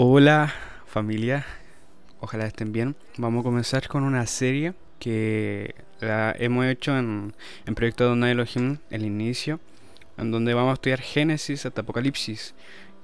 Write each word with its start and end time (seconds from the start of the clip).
Hola 0.00 0.54
familia, 0.86 1.44
ojalá 2.20 2.46
estén 2.46 2.70
bien. 2.70 2.94
Vamos 3.16 3.40
a 3.40 3.42
comenzar 3.42 3.88
con 3.88 4.04
una 4.04 4.28
serie 4.28 4.74
que 5.00 5.74
la 5.98 6.32
hemos 6.38 6.66
hecho 6.66 6.96
en, 6.96 7.34
en 7.66 7.74
Proyecto 7.74 8.04
Donai 8.04 8.30
Elohim, 8.30 8.78
el 8.90 9.04
inicio, 9.04 9.58
en 10.16 10.30
donde 10.30 10.54
vamos 10.54 10.70
a 10.70 10.74
estudiar 10.74 11.00
Génesis 11.00 11.66
hasta 11.66 11.80
Apocalipsis. 11.80 12.54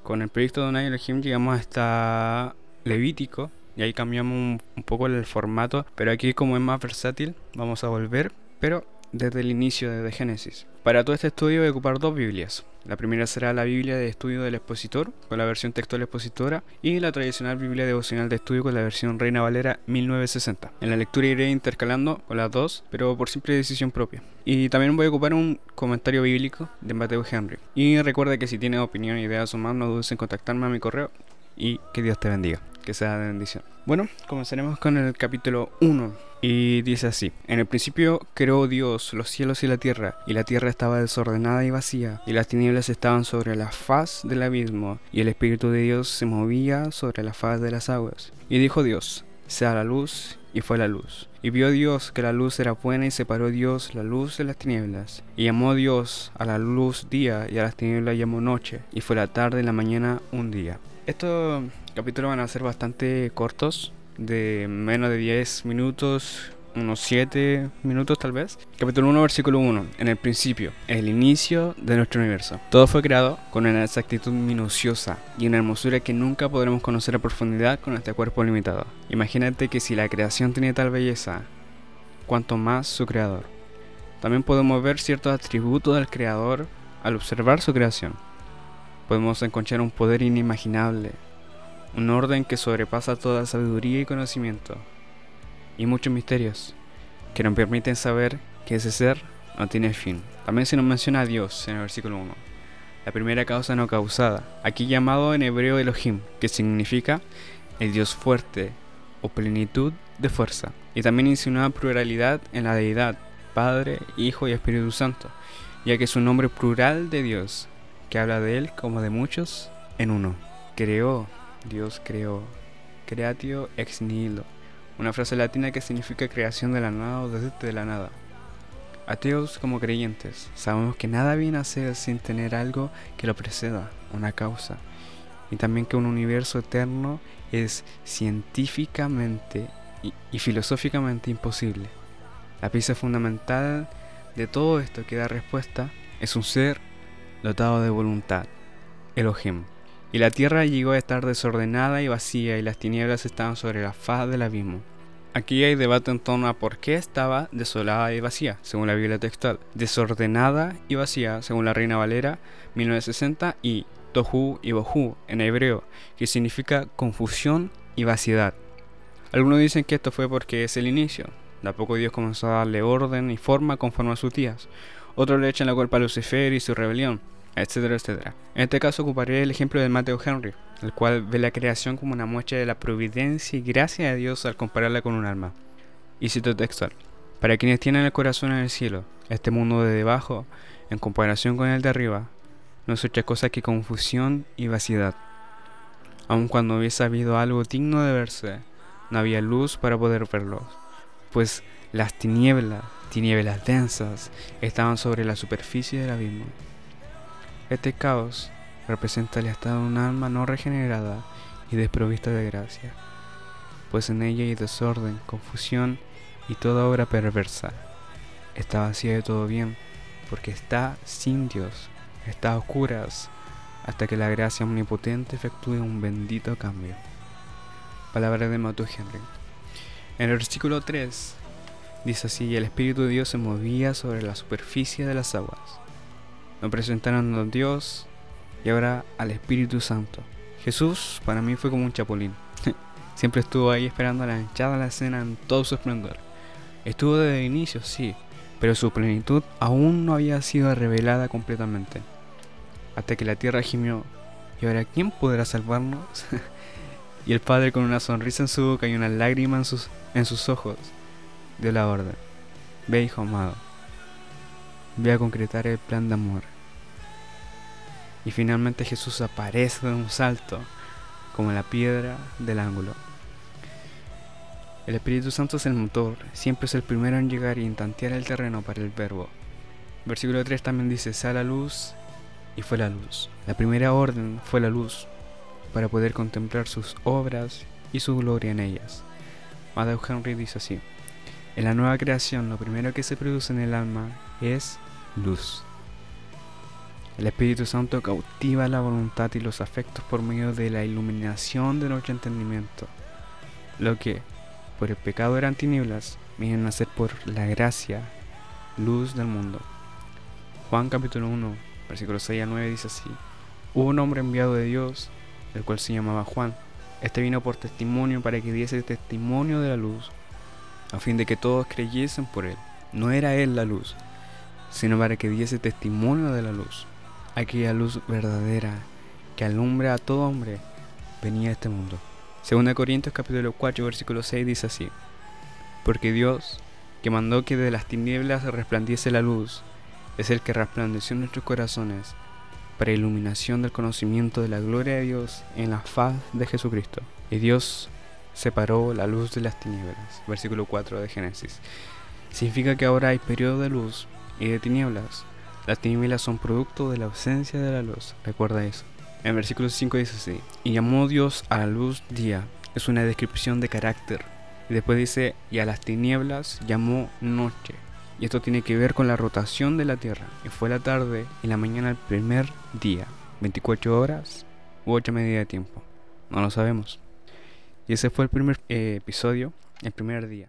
Con 0.04 0.22
el 0.22 0.28
proyecto 0.28 0.60
Donai 0.60 0.86
Elohim 0.86 1.20
llegamos 1.20 1.58
hasta 1.58 2.54
Levítico 2.84 3.50
y 3.76 3.82
ahí 3.82 3.92
cambiamos 3.92 4.32
un, 4.32 4.62
un 4.76 4.82
poco 4.84 5.08
el 5.08 5.26
formato, 5.26 5.86
pero 5.96 6.12
aquí 6.12 6.32
como 6.32 6.54
es 6.54 6.62
más 6.62 6.78
versátil 6.78 7.34
vamos 7.56 7.82
a 7.82 7.88
volver, 7.88 8.30
pero 8.60 8.86
desde 9.10 9.40
el 9.40 9.50
inicio 9.50 9.90
de 9.90 10.12
Génesis. 10.12 10.68
Para 10.84 11.02
todo 11.02 11.14
este 11.14 11.28
estudio 11.28 11.60
voy 11.60 11.68
a 11.68 11.70
ocupar 11.70 11.98
dos 11.98 12.14
Biblias. 12.14 12.62
La 12.84 12.98
primera 12.98 13.26
será 13.26 13.54
la 13.54 13.64
Biblia 13.64 13.96
de 13.96 14.06
estudio 14.06 14.42
del 14.42 14.54
expositor, 14.54 15.12
con 15.30 15.38
la 15.38 15.46
versión 15.46 15.72
textual 15.72 16.02
expositora, 16.02 16.62
y 16.82 17.00
la 17.00 17.10
tradicional 17.10 17.56
Biblia 17.56 17.86
devocional 17.86 18.28
de 18.28 18.36
estudio 18.36 18.62
con 18.62 18.74
la 18.74 18.82
versión 18.82 19.18
Reina 19.18 19.40
Valera 19.40 19.80
1960. 19.86 20.72
En 20.82 20.90
la 20.90 20.98
lectura 20.98 21.26
iré 21.26 21.48
intercalando 21.48 22.18
con 22.28 22.36
las 22.36 22.50
dos, 22.50 22.84
pero 22.90 23.16
por 23.16 23.30
simple 23.30 23.54
decisión 23.54 23.92
propia. 23.92 24.22
Y 24.44 24.68
también 24.68 24.94
voy 24.94 25.06
a 25.06 25.08
ocupar 25.08 25.32
un 25.32 25.58
comentario 25.74 26.20
bíblico 26.20 26.68
de 26.82 26.92
Mateo 26.92 27.24
Henry. 27.30 27.56
Y 27.74 28.02
recuerda 28.02 28.36
que 28.36 28.46
si 28.46 28.58
tienes 28.58 28.80
opinión, 28.80 29.16
ideas 29.16 29.54
o 29.54 29.56
más, 29.56 29.74
no 29.74 29.86
dudes 29.86 30.12
en 30.12 30.18
contactarme 30.18 30.66
a 30.66 30.68
mi 30.68 30.80
correo 30.80 31.10
y 31.56 31.80
que 31.94 32.02
Dios 32.02 32.20
te 32.20 32.28
bendiga, 32.28 32.60
que 32.84 32.94
sea 32.94 33.18
de 33.18 33.26
bendición. 33.26 33.64
Bueno, 33.86 34.08
comenzaremos 34.28 34.78
con 34.78 34.96
el 34.96 35.16
capítulo 35.16 35.70
1 35.80 36.12
y 36.40 36.82
dice 36.82 37.06
así, 37.06 37.32
en 37.46 37.58
el 37.58 37.66
principio 37.66 38.20
creó 38.34 38.68
Dios 38.68 39.14
los 39.14 39.30
cielos 39.30 39.62
y 39.62 39.66
la 39.66 39.78
tierra, 39.78 40.18
y 40.26 40.34
la 40.34 40.44
tierra 40.44 40.68
estaba 40.68 41.00
desordenada 41.00 41.64
y 41.64 41.70
vacía, 41.70 42.20
y 42.26 42.32
las 42.32 42.48
tinieblas 42.48 42.90
estaban 42.90 43.24
sobre 43.24 43.56
la 43.56 43.70
faz 43.70 44.20
del 44.24 44.42
abismo, 44.42 44.98
y 45.10 45.22
el 45.22 45.28
Espíritu 45.28 45.70
de 45.70 45.80
Dios 45.80 46.08
se 46.08 46.26
movía 46.26 46.90
sobre 46.90 47.22
la 47.22 47.32
faz 47.32 47.62
de 47.62 47.70
las 47.70 47.88
aguas. 47.88 48.32
Y 48.50 48.58
dijo 48.58 48.82
Dios, 48.82 49.24
sea 49.46 49.74
la 49.74 49.84
luz, 49.84 50.38
y 50.54 50.60
fue 50.60 50.78
la 50.78 50.88
luz. 50.88 51.28
Y 51.42 51.50
vio 51.50 51.70
Dios 51.70 52.12
que 52.12 52.22
la 52.22 52.32
luz 52.32 52.58
era 52.60 52.72
buena 52.72 53.06
y 53.06 53.10
separó 53.10 53.50
Dios 53.50 53.94
la 53.94 54.02
luz 54.02 54.38
de 54.38 54.44
las 54.44 54.56
tinieblas. 54.56 55.22
Y 55.36 55.44
llamó 55.44 55.74
Dios 55.74 56.32
a 56.38 56.46
la 56.46 56.58
luz 56.58 57.08
día 57.10 57.46
y 57.50 57.58
a 57.58 57.64
las 57.64 57.76
tinieblas 57.76 58.16
llamó 58.16 58.40
noche. 58.40 58.80
Y 58.92 59.00
fue 59.00 59.16
la 59.16 59.26
tarde 59.26 59.60
y 59.60 59.64
la 59.64 59.72
mañana 59.72 60.22
un 60.32 60.50
día. 60.50 60.78
Estos 61.06 61.64
capítulos 61.94 62.30
van 62.30 62.40
a 62.40 62.48
ser 62.48 62.62
bastante 62.62 63.30
cortos, 63.34 63.92
de 64.16 64.66
menos 64.70 65.10
de 65.10 65.16
10 65.16 65.66
minutos, 65.66 66.52
unos 66.76 67.00
7 67.00 67.70
minutos 67.82 68.18
tal 68.18 68.32
vez. 68.32 68.58
Capítulo 68.78 69.08
1, 69.08 69.22
versículo 69.22 69.58
1. 69.58 69.86
En 69.98 70.08
el 70.08 70.16
principio, 70.16 70.72
el 70.88 71.08
inicio 71.08 71.74
de 71.78 71.96
nuestro 71.96 72.20
universo. 72.20 72.60
Todo 72.70 72.86
fue 72.86 73.02
creado 73.02 73.38
con 73.50 73.66
una 73.66 73.84
exactitud 73.84 74.32
minuciosa 74.32 75.18
y 75.38 75.46
una 75.46 75.58
hermosura 75.58 76.00
que 76.00 76.12
nunca 76.12 76.48
podremos 76.48 76.82
conocer 76.82 77.14
a 77.14 77.20
profundidad 77.20 77.80
con 77.80 77.94
este 77.94 78.12
cuerpo 78.12 78.42
limitado. 78.44 78.86
Imagínate 79.08 79.68
que 79.68 79.80
si 79.80 79.94
la 79.94 80.08
creación 80.08 80.52
tenía 80.52 80.74
tal 80.74 80.90
belleza, 80.90 81.42
cuanto 82.26 82.56
más 82.56 82.86
su 82.86 83.06
creador. 83.06 83.44
También 84.20 84.42
podemos 84.42 84.82
ver 84.82 84.98
ciertos 84.98 85.32
atributos 85.32 85.94
del 85.94 86.08
creador 86.08 86.66
al 87.02 87.16
observar 87.16 87.60
su 87.60 87.72
creación. 87.74 88.14
Podemos 89.08 89.42
encontrar 89.42 89.80
un 89.80 89.90
poder 89.90 90.22
inimaginable, 90.22 91.12
un 91.96 92.08
orden 92.10 92.44
que 92.44 92.56
sobrepasa 92.56 93.16
toda 93.16 93.44
sabiduría 93.44 94.00
y 94.00 94.06
conocimiento, 94.06 94.78
y 95.78 95.86
muchos 95.86 96.12
misterios 96.12 96.74
que 97.34 97.42
nos 97.42 97.54
permiten 97.54 97.96
saber 97.96 98.38
que 98.66 98.76
ese 98.76 98.92
ser 98.92 99.20
no 99.58 99.68
tiene 99.68 99.92
fin. 99.92 100.22
También 100.46 100.66
se 100.66 100.76
nos 100.76 100.84
menciona 100.84 101.20
a 101.20 101.26
Dios 101.26 101.66
en 101.68 101.76
el 101.76 101.80
versículo 101.82 102.18
1, 102.18 102.34
la 103.06 103.12
primera 103.12 103.44
causa 103.44 103.76
no 103.76 103.86
causada, 103.86 104.44
aquí 104.62 104.86
llamado 104.86 105.34
en 105.34 105.42
hebreo 105.42 105.78
Elohim, 105.78 106.20
que 106.40 106.48
significa 106.48 107.20
el 107.80 107.92
Dios 107.92 108.14
fuerte 108.14 108.72
o 109.22 109.28
plenitud 109.28 109.92
de 110.18 110.28
fuerza, 110.28 110.72
y 110.94 111.02
también 111.02 111.26
insinúa 111.26 111.70
pluralidad 111.70 112.40
en 112.52 112.64
la 112.64 112.74
deidad, 112.74 113.18
Padre, 113.54 113.98
Hijo 114.16 114.48
y 114.48 114.52
Espíritu 114.52 114.90
Santo, 114.90 115.30
ya 115.84 115.98
que 115.98 116.04
es 116.04 116.16
un 116.16 116.24
nombre 116.24 116.48
plural 116.48 117.10
de 117.10 117.22
Dios, 117.22 117.68
que 118.10 118.18
habla 118.18 118.40
de 118.40 118.58
Él 118.58 118.70
como 118.76 119.00
de 119.00 119.10
muchos 119.10 119.70
en 119.98 120.10
uno. 120.10 120.34
Creó 120.76 121.26
Dios 121.64 122.00
creó. 122.04 122.42
Creatio 123.06 123.68
ex 123.76 124.02
nihilo. 124.02 124.44
Una 124.98 125.12
frase 125.12 125.34
latina 125.34 125.72
que 125.72 125.80
significa 125.80 126.28
creación 126.28 126.72
de 126.72 126.80
la 126.80 126.90
nada 126.90 127.22
o 127.22 127.28
desde 127.28 127.72
la 127.72 127.84
nada. 127.84 128.10
Ateos 129.06 129.58
como 129.58 129.80
creyentes, 129.80 130.48
sabemos 130.54 130.96
que 130.96 131.08
nada 131.08 131.34
viene 131.34 131.58
a 131.58 131.64
ser 131.64 131.94
sin 131.96 132.18
tener 132.18 132.54
algo 132.54 132.90
que 133.16 133.26
lo 133.26 133.34
preceda, 133.34 133.90
una 134.12 134.32
causa. 134.32 134.78
Y 135.50 135.56
también 135.56 135.84
que 135.84 135.96
un 135.96 136.06
universo 136.06 136.60
eterno 136.60 137.20
es 137.50 137.84
científicamente 138.04 139.68
y, 140.02 140.14
y 140.30 140.38
filosóficamente 140.38 141.30
imposible. 141.30 141.88
La 142.62 142.70
pieza 142.70 142.94
fundamental 142.94 143.88
de 144.36 144.46
todo 144.46 144.80
esto 144.80 145.04
que 145.04 145.16
da 145.16 145.28
respuesta 145.28 145.90
es 146.20 146.36
un 146.36 146.44
ser 146.44 146.80
dotado 147.42 147.82
de 147.82 147.90
voluntad, 147.90 148.46
Elohim. 149.16 149.64
Y 150.14 150.18
la 150.18 150.30
tierra 150.30 150.64
llegó 150.64 150.92
a 150.92 150.96
estar 150.96 151.26
desordenada 151.26 152.00
y 152.00 152.06
vacía 152.06 152.56
y 152.56 152.62
las 152.62 152.78
tinieblas 152.78 153.26
estaban 153.26 153.56
sobre 153.56 153.82
la 153.82 153.92
faz 153.92 154.28
del 154.28 154.42
abismo. 154.42 154.80
Aquí 155.32 155.64
hay 155.64 155.74
debate 155.74 156.12
en 156.12 156.20
torno 156.20 156.46
a 156.46 156.52
por 156.54 156.78
qué 156.78 156.94
estaba 156.94 157.48
desolada 157.50 158.14
y 158.14 158.20
vacía, 158.20 158.60
según 158.62 158.86
la 158.86 158.94
Biblia 158.94 159.18
textual. 159.18 159.58
Desordenada 159.74 160.76
y 160.86 160.94
vacía, 160.94 161.42
según 161.42 161.64
la 161.64 161.74
Reina 161.74 161.96
Valera 161.96 162.38
1960 162.76 163.56
y 163.60 163.86
Tohu 164.12 164.60
y 164.62 164.70
Bohu 164.70 165.16
en 165.26 165.40
hebreo, 165.40 165.82
que 166.16 166.28
significa 166.28 166.86
confusión 166.94 167.72
y 167.96 168.04
vaciedad. 168.04 168.54
Algunos 169.32 169.58
dicen 169.58 169.82
que 169.82 169.96
esto 169.96 170.12
fue 170.12 170.28
porque 170.28 170.62
es 170.62 170.76
el 170.76 170.86
inicio. 170.86 171.26
De 171.60 171.70
a 171.70 171.72
poco 171.72 171.96
Dios 171.96 172.12
comenzó 172.12 172.46
a 172.46 172.58
darle 172.58 172.82
orden 172.82 173.32
y 173.32 173.36
forma 173.36 173.78
conforme 173.78 174.12
a 174.12 174.16
sus 174.16 174.32
días. 174.32 174.68
Otros 175.16 175.40
le 175.40 175.48
echan 175.48 175.66
la 175.66 175.74
culpa 175.74 175.96
a 175.96 176.00
Lucifer 176.00 176.52
y 176.52 176.60
su 176.60 176.72
rebelión 176.72 177.33
etcétera, 177.56 177.94
etcétera. 177.94 178.34
En 178.54 178.62
este 178.62 178.80
caso 178.80 179.02
ocuparé 179.02 179.42
el 179.42 179.50
ejemplo 179.50 179.80
de 179.80 179.88
Mateo 179.88 180.18
Henry, 180.24 180.52
el 180.82 180.92
cual 180.92 181.22
ve 181.22 181.38
la 181.38 181.50
creación 181.50 181.96
como 181.96 182.12
una 182.12 182.26
muestra 182.26 182.58
de 182.58 182.66
la 182.66 182.78
providencia 182.78 183.58
y 183.58 183.62
gracia 183.62 184.10
de 184.10 184.16
Dios 184.16 184.44
al 184.46 184.56
compararla 184.56 185.02
con 185.02 185.14
un 185.14 185.26
alma. 185.26 185.52
Y 186.20 186.28
cito 186.28 186.54
textual. 186.54 186.92
Para 187.40 187.56
quienes 187.56 187.80
tienen 187.80 188.04
el 188.04 188.12
corazón 188.12 188.52
en 188.52 188.58
el 188.58 188.70
cielo, 188.70 189.04
este 189.28 189.50
mundo 189.50 189.82
de 189.82 189.92
debajo, 189.92 190.46
en 190.90 190.98
comparación 190.98 191.56
con 191.56 191.68
el 191.68 191.82
de 191.82 191.88
arriba, 191.88 192.28
no 192.86 192.94
es 192.94 193.04
otra 193.04 193.22
cosa 193.22 193.48
que 193.48 193.62
confusión 193.62 194.44
y 194.56 194.68
vaciedad. 194.68 195.14
Aun 196.28 196.48
cuando 196.48 196.78
hubiese 196.78 197.04
habido 197.04 197.38
algo 197.38 197.62
digno 197.64 198.02
de 198.02 198.12
verse, 198.12 198.58
no 199.10 199.18
había 199.18 199.40
luz 199.40 199.76
para 199.76 199.98
poder 199.98 200.26
verlo, 200.30 200.66
pues 201.32 201.62
las 201.92 202.14
tinieblas, 202.14 202.82
tinieblas 203.10 203.64
densas, 203.64 204.30
estaban 204.60 204.96
sobre 204.96 205.24
la 205.24 205.36
superficie 205.36 206.00
del 206.00 206.10
abismo. 206.10 206.44
Este 207.70 207.94
caos 207.94 208.50
representa 208.86 209.40
el 209.40 209.46
estado 209.46 209.80
de 209.80 209.86
un 209.86 209.96
alma 209.96 210.28
no 210.28 210.44
regenerada 210.44 211.24
y 211.70 211.76
desprovista 211.76 212.30
de 212.30 212.44
gracia, 212.44 212.92
pues 213.90 214.10
en 214.10 214.22
ella 214.22 214.44
hay 214.44 214.54
desorden, 214.54 215.18
confusión 215.24 215.98
y 216.46 216.56
toda 216.56 216.84
obra 216.84 217.06
perversa. 217.06 217.72
Está 218.54 218.80
vacía 218.80 219.14
de 219.14 219.22
todo 219.22 219.46
bien, 219.46 219.76
porque 220.28 220.50
está 220.50 220.98
sin 221.04 221.48
Dios, 221.48 221.88
está 222.26 222.52
a 222.52 222.58
oscuras, 222.58 223.30
hasta 223.86 224.06
que 224.06 224.18
la 224.18 224.28
gracia 224.28 224.66
omnipotente 224.66 225.36
efectúe 225.36 225.72
un 225.72 226.02
bendito 226.02 226.56
cambio. 226.56 226.94
Palabra 228.12 228.46
de 228.46 228.58
Matthew 228.58 228.86
Henry. 228.98 229.20
En 230.18 230.28
el 230.28 230.36
versículo 230.36 230.82
3 230.82 231.34
dice 232.04 232.26
así, 232.26 232.54
el 232.56 232.64
Espíritu 232.64 233.02
de 233.02 233.08
Dios 233.08 233.30
se 233.30 233.38
movía 233.38 233.94
sobre 233.94 234.20
la 234.20 234.34
superficie 234.34 235.06
de 235.06 235.14
las 235.14 235.34
aguas. 235.34 235.83
Me 236.64 236.70
presentaron 236.70 237.34
a 237.34 237.44
Dios 237.44 238.06
y 238.64 238.70
ahora 238.70 239.04
al 239.18 239.30
Espíritu 239.30 239.82
Santo. 239.82 240.22
Jesús 240.64 241.20
para 241.26 241.42
mí 241.42 241.56
fue 241.56 241.68
como 241.68 241.84
un 241.84 241.92
chapulín. 241.92 242.32
Siempre 243.16 243.42
estuvo 243.42 243.70
ahí 243.70 243.84
esperando 243.84 244.24
a 244.24 244.26
la 244.26 244.40
hinchada 244.40 244.78
la 244.78 244.86
escena 244.86 245.20
en 245.20 245.36
todo 245.46 245.62
su 245.64 245.74
esplendor. 245.74 246.16
Estuvo 246.86 247.18
desde 247.18 247.40
el 247.40 247.52
inicio, 247.52 247.82
sí, 247.82 248.14
pero 248.60 248.74
su 248.74 248.90
plenitud 248.92 249.42
aún 249.60 250.06
no 250.06 250.14
había 250.14 250.40
sido 250.40 250.74
revelada 250.74 251.28
completamente. 251.28 252.00
Hasta 252.96 253.14
que 253.14 253.26
la 253.26 253.36
tierra 253.36 253.60
gimió. 253.60 254.02
¿Y 254.62 254.64
ahora 254.64 254.86
quién 254.86 255.10
podrá 255.10 255.44
salvarnos? 255.44 256.24
y 257.26 257.34
el 257.34 257.40
padre 257.40 257.72
con 257.72 257.84
una 257.84 258.00
sonrisa 258.00 258.42
en 258.42 258.48
su 258.48 258.64
boca 258.64 258.88
y 258.88 258.94
una 258.94 259.10
lágrima 259.10 259.58
en 259.58 259.66
sus, 259.66 259.90
en 260.14 260.24
sus 260.24 260.48
ojos 260.48 260.78
dio 261.58 261.72
la 261.72 261.86
orden. 261.86 262.16
Ve, 262.86 263.02
hijo 263.02 263.20
amado. 263.20 263.52
Ve 264.96 265.12
a 265.12 265.18
concretar 265.18 265.66
el 265.66 265.76
plan 265.76 266.08
de 266.08 266.14
amor 266.14 266.53
y 268.24 268.30
finalmente 268.30 268.84
Jesús 268.84 269.20
aparece 269.20 269.86
de 269.86 269.94
un 269.94 270.10
salto, 270.10 270.60
como 271.36 271.52
la 271.52 271.62
piedra 271.62 272.16
del 272.38 272.58
ángulo. 272.58 272.92
El 274.86 274.94
Espíritu 274.94 275.30
Santo 275.30 275.56
es 275.56 275.66
el 275.66 275.74
motor, 275.74 276.16
siempre 276.32 276.66
es 276.66 276.74
el 276.74 276.82
primero 276.82 277.16
en 277.16 277.30
llegar 277.30 277.58
y 277.58 277.64
en 277.64 277.74
tantear 277.74 278.12
el 278.12 278.24
terreno 278.24 278.62
para 278.62 278.82
el 278.82 278.90
verbo. 278.90 279.28
Versículo 280.04 280.44
3 280.44 280.62
también 280.62 280.88
dice, 280.88 281.12
sea 281.12 281.32
la 281.32 281.42
luz, 281.42 281.94
y 282.56 282.62
fue 282.62 282.78
la 282.78 282.88
luz. 282.88 283.28
La 283.46 283.54
primera 283.54 283.92
orden 283.92 284.40
fue 284.44 284.60
la 284.60 284.68
luz. 284.68 285.06
para 285.72 285.88
poder 285.88 286.12
contemplar 286.12 286.68
sus 286.68 286.94
obras 287.02 287.64
y 287.92 287.98
su 287.98 288.16
gloria 288.16 288.52
en 288.52 288.60
ellas. 288.60 289.02
Matthew 289.74 290.00
Henry 290.08 290.34
dice 290.34 290.58
así, 290.58 290.78
en 291.56 291.64
la 291.64 291.74
nueva 291.74 291.98
creación 291.98 292.48
lo 292.48 292.56
primero 292.56 292.94
que 292.94 293.02
se 293.02 293.16
produce 293.16 293.52
en 293.52 293.58
el 293.58 293.74
alma 293.74 294.10
es 294.40 294.78
luz. 295.16 295.64
El 297.16 297.28
Espíritu 297.28 297.64
Santo 297.64 298.02
cautiva 298.02 298.66
la 298.66 298.80
voluntad 298.80 299.30
y 299.34 299.40
los 299.40 299.60
afectos 299.60 300.04
por 300.10 300.20
medio 300.20 300.52
de 300.52 300.68
la 300.68 300.84
iluminación 300.84 301.78
de 301.78 301.88
nuestro 301.88 302.12
entendimiento. 302.12 302.88
Lo 303.78 303.96
que, 304.00 304.20
por 304.80 304.90
el 304.90 304.96
pecado 304.96 305.38
eran 305.38 305.54
tinieblas, 305.54 306.18
vienen 306.38 306.66
a 306.66 306.72
ser 306.72 306.88
por 306.88 307.12
la 307.28 307.46
gracia, 307.46 308.02
luz 308.76 309.14
del 309.14 309.26
mundo. 309.26 309.60
Juan 310.70 310.88
capítulo 310.88 311.28
1, 311.28 311.54
versículo 311.88 312.18
6 312.18 312.42
a 312.42 312.46
9 312.46 312.70
dice 312.70 312.88
así, 312.88 313.08
Hubo 313.74 313.90
un 313.90 313.98
hombre 314.00 314.18
enviado 314.18 314.54
de 314.54 314.64
Dios, 314.64 315.08
el 315.54 315.62
cual 315.62 315.78
se 315.78 315.92
llamaba 315.92 316.24
Juan. 316.24 316.52
Este 317.00 317.22
vino 317.22 317.40
por 317.42 317.54
testimonio 317.54 318.22
para 318.22 318.40
que 318.40 318.52
diese 318.52 318.82
testimonio 318.82 319.60
de 319.60 319.68
la 319.68 319.76
luz, 319.76 320.10
a 320.90 320.98
fin 320.98 321.16
de 321.16 321.26
que 321.26 321.36
todos 321.36 321.68
creyesen 321.68 322.26
por 322.26 322.44
él. 322.44 322.56
No 322.92 323.12
era 323.12 323.34
él 323.36 323.54
la 323.54 323.64
luz, 323.64 323.94
sino 324.72 324.98
para 324.98 325.16
que 325.16 325.28
diese 325.28 325.60
testimonio 325.60 326.32
de 326.32 326.42
la 326.42 326.50
luz. 326.50 326.88
Aquella 327.36 327.72
luz 327.72 328.00
verdadera 328.06 328.78
que 329.34 329.44
alumbra 329.44 329.94
a 329.94 329.98
todo 329.98 330.28
hombre 330.28 330.58
venía 331.20 331.48
a 331.48 331.52
este 331.52 331.68
mundo. 331.68 331.98
Segunda 332.42 332.74
Corintios 332.74 333.12
capítulo 333.12 333.50
4 333.50 333.84
versículo 333.84 334.22
6 334.22 334.46
dice 334.46 334.68
así: 334.68 334.88
Porque 335.84 336.12
Dios, 336.12 336.60
que 337.02 337.10
mandó 337.10 337.44
que 337.44 337.56
de 337.56 337.72
las 337.72 337.86
tinieblas 337.86 338.44
resplandiese 338.44 339.10
la 339.10 339.20
luz, 339.20 339.62
es 340.16 340.30
el 340.30 340.42
que 340.42 340.52
resplandeció 340.52 341.14
en 341.14 341.20
nuestros 341.20 341.44
corazones 341.44 342.14
para 342.78 342.92
iluminación 342.92 343.62
del 343.62 343.72
conocimiento 343.72 344.40
de 344.40 344.48
la 344.48 344.60
gloria 344.60 344.94
de 344.94 345.02
Dios 345.02 345.42
en 345.56 345.70
la 345.70 345.80
faz 345.80 346.14
de 346.34 346.46
Jesucristo. 346.46 347.02
Y 347.32 347.38
Dios 347.38 347.88
separó 348.32 348.94
la 348.94 349.08
luz 349.08 349.32
de 349.32 349.40
las 349.40 349.58
tinieblas. 349.58 350.22
Versículo 350.28 350.66
4 350.66 351.00
de 351.00 351.08
Génesis. 351.08 351.58
Significa 352.30 352.76
que 352.76 352.84
ahora 352.84 353.08
hay 353.08 353.18
periodo 353.18 353.60
de 353.60 353.70
luz 353.70 354.06
y 354.38 354.46
de 354.46 354.60
tinieblas. 354.60 355.24
Las 355.66 355.78
tinieblas 355.78 356.20
son 356.20 356.38
producto 356.38 356.90
de 356.90 356.98
la 356.98 357.06
ausencia 357.06 357.60
de 357.60 357.72
la 357.72 357.82
luz. 357.82 358.14
Recuerda 358.24 358.64
eso. 358.66 358.84
En 359.22 359.34
versículo 359.34 359.70
5 359.70 359.96
dice 359.96 360.16
así. 360.16 360.40
Y 360.62 360.72
llamó 360.72 361.08
Dios 361.08 361.44
a 361.48 361.58
la 361.58 361.66
luz 361.66 362.02
día. 362.10 362.44
Es 362.74 362.88
una 362.88 363.04
descripción 363.04 363.60
de 363.60 363.70
carácter. 363.70 364.24
Y 364.68 364.74
después 364.74 364.98
dice, 364.98 365.34
y 365.50 365.60
a 365.60 365.64
las 365.64 365.80
tinieblas 365.80 366.60
llamó 366.66 367.08
noche. 367.22 367.74
Y 368.20 368.26
esto 368.26 368.42
tiene 368.42 368.60
que 368.60 368.76
ver 368.76 368.92
con 368.92 369.08
la 369.08 369.16
rotación 369.16 369.78
de 369.78 369.86
la 369.86 369.96
Tierra. 369.96 370.26
Y 370.44 370.50
fue 370.50 370.68
la 370.68 370.80
tarde 370.80 371.24
y 371.42 371.46
la 371.46 371.56
mañana 371.56 371.90
el 371.90 371.96
primer 371.96 372.46
día. 372.80 373.06
24 373.40 373.98
horas 373.98 374.44
u 374.84 374.92
8 374.92 375.12
medidas 375.12 375.40
de 375.40 375.46
tiempo. 375.46 375.82
No 376.28 376.42
lo 376.42 376.50
sabemos. 376.50 377.00
Y 377.88 377.94
ese 377.94 378.10
fue 378.10 378.24
el 378.24 378.28
primer 378.28 378.60
eh, 378.68 378.96
episodio, 378.98 379.52
el 379.82 379.92
primer 379.92 380.28
día. 380.28 380.48